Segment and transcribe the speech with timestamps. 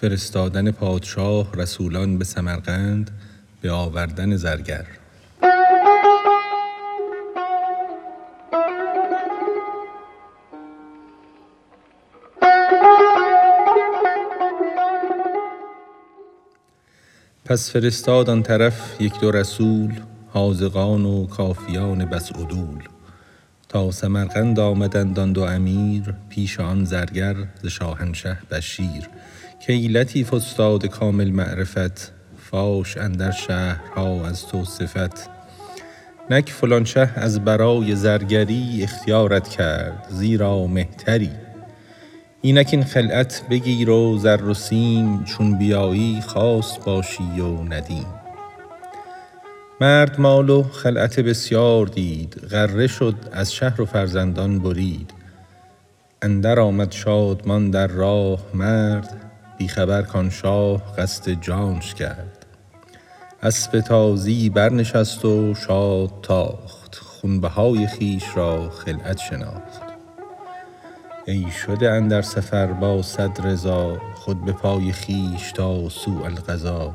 [0.00, 3.10] فرستادن پادشاه رسولان به سمرقند
[3.60, 4.86] به آوردن زرگر.
[17.44, 19.92] پس فرستاد آن طرف یک دو رسول
[20.28, 22.82] حاذقان و کافیان بس عدول.
[23.68, 29.08] تا سمرقند آمدند آن دو امیر پیش آن زرگر ز شاهنشه بشیر.
[29.66, 35.28] کای لطیف استاد کامل معرفت فاش اندر شهرها از تو صفت.
[36.30, 41.30] نک فلان شه از برای زرگری اختیارت کرد زیرا مهتری.
[42.40, 48.06] اینک این خلعت بگیر و زر و سیم چون بیایی خاص باشی و ندیم.
[49.80, 55.10] مرد مال و خلعت بسیار دید غره شد از شهر و فرزندان برید.
[56.22, 59.25] اندر آمد شادمان در راه مرد
[59.58, 62.46] بی خبر کان شاه قصد جانش کرد.
[63.42, 69.82] اسپ تازی برنشست و شاد تاخت خونبهای خویش را خلعت شناخت.
[71.26, 76.94] ای شده اندر سفر با صد رضا خود به پای خویش تا سوء القضا.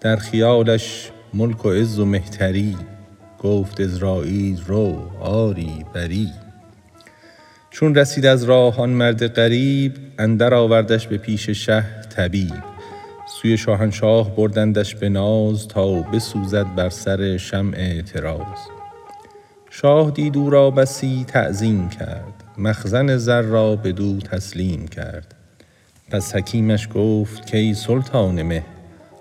[0.00, 2.76] در خیالش ملک و عز و مهتری
[3.42, 6.30] گفت عزراییل رو آری بری.
[7.80, 11.84] چون رسید از راه آن مرد غریب اندر آوردش به پیش شه
[12.16, 12.54] طبیب.
[13.26, 18.58] سوی شاهنشاه بردندش به ناز تا بسوزد بر سر شمع طراز.
[19.70, 25.34] شاه دید او را بسی تعظیم کرد مخزن زر را بدو تسلیم کرد.
[26.10, 28.64] پس حکیمش گفت کای سلطان مه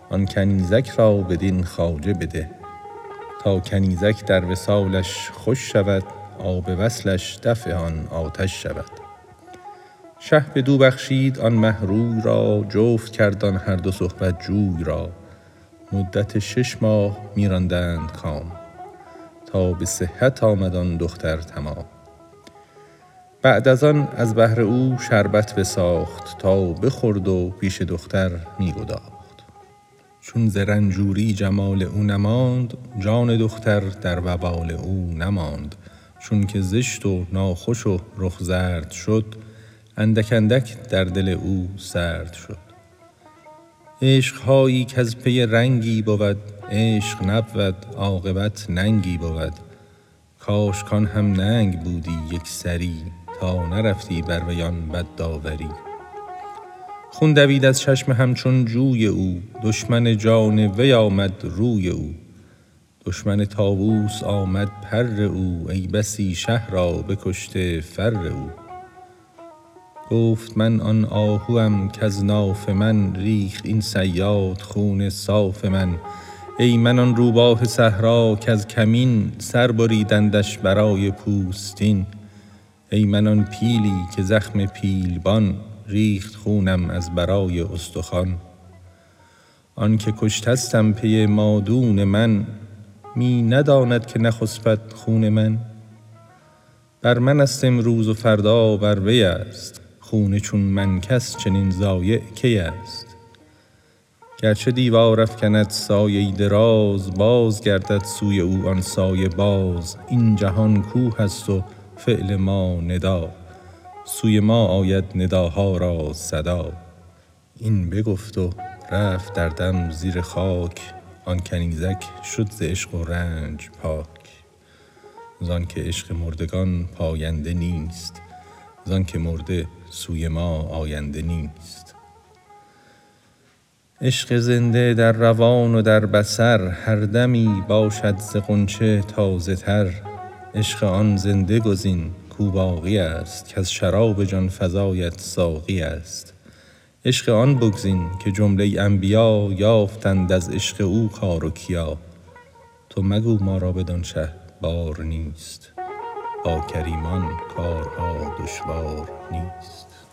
[0.09, 2.49] آن کنیزک را بدین خواجه بده.
[3.43, 6.03] تا کنیزک در وصالش خوش شود
[6.39, 8.91] آب وصلش دفع آن آتش شود.
[10.19, 15.09] شه بدو بخشید آن مه روی را جفت کرد آن هر دو صحبت جوی را.
[15.91, 18.51] مدت شش ماه می راندند کام
[19.51, 21.85] تا به صحت آمد آن دختر تمام.
[23.41, 29.19] بعد از آن از بهر او شربت بساخت تا بخورد و پیش دختر می گداخت
[30.21, 35.75] چون ز رنجوری جمال او نماند جان دختر در وبال او نماند.
[36.19, 39.25] چون که زشت و ناخوش و رخ زرد شد
[39.97, 42.57] اندک اندک در دل او سرد شد.
[44.01, 46.37] عشق هایی کز پی رنگی بود
[46.71, 49.53] عشق نبود عاقبت ننگی بود.
[50.39, 52.95] کاش کان هم ننگ بودی یک سری
[53.39, 55.69] تا نرفتی بر وی آن بد داوری
[57.11, 62.13] خون دوید از چشم همچون جوی او دشمن جان وی آمد روی او.
[63.09, 68.49] دشمن طاووس آمد پر او ای بسی شه را بکشته فر او.
[70.09, 75.95] گفت من آن آهوم کز ناف من ریخت این صیاد خون صاف من.
[76.59, 82.05] ای من آن روباه صحرا کز کمین سر بریدندش برای پوستین.
[82.91, 85.55] ای من آن پیلی که زخم پیلبان
[85.87, 88.37] ریخت خونم از برای استخوان.
[89.75, 92.45] آن که کشتستم پی مادون من
[93.15, 95.57] می نداند که نخسپد خون من.
[97.01, 99.81] بر من است امروز و فردا بر وی است.
[99.99, 103.05] خون چون من کس چنین ضایع کی است؟
[104.41, 109.97] گرچه دیوار افکند سایه دراز باز گردد سوی او آن سایه باز.
[110.07, 111.63] این جهان کوه است و
[111.97, 113.29] فعل ما ندا.
[114.05, 116.71] سوی ما آید نداها را صدا.
[117.57, 118.49] این بگفت و
[118.91, 120.98] رفت در دم زیر خاک.
[121.29, 124.07] آن کنیزک شد ز عشق و رنج پاک.
[125.41, 128.21] زان که عشق مردگان پاینده نیست
[128.85, 131.95] زان که مرده سوی ما آینده نیست.
[134.01, 139.93] عشق زنده در روان و در بصر هر دمی باشد ز غنچه تازه تر.
[140.55, 146.38] عشق آن زنده گزین کو باقی است کز شراب جان فزایت ساقی است.
[147.05, 151.97] عشق آن بگزین که جمله انبیا یافتند از عشق او کار و کیا.
[152.89, 155.71] تو مگو ما را بدان شه بار نیست
[156.45, 160.08] با کریمان کارها دشوار نیست.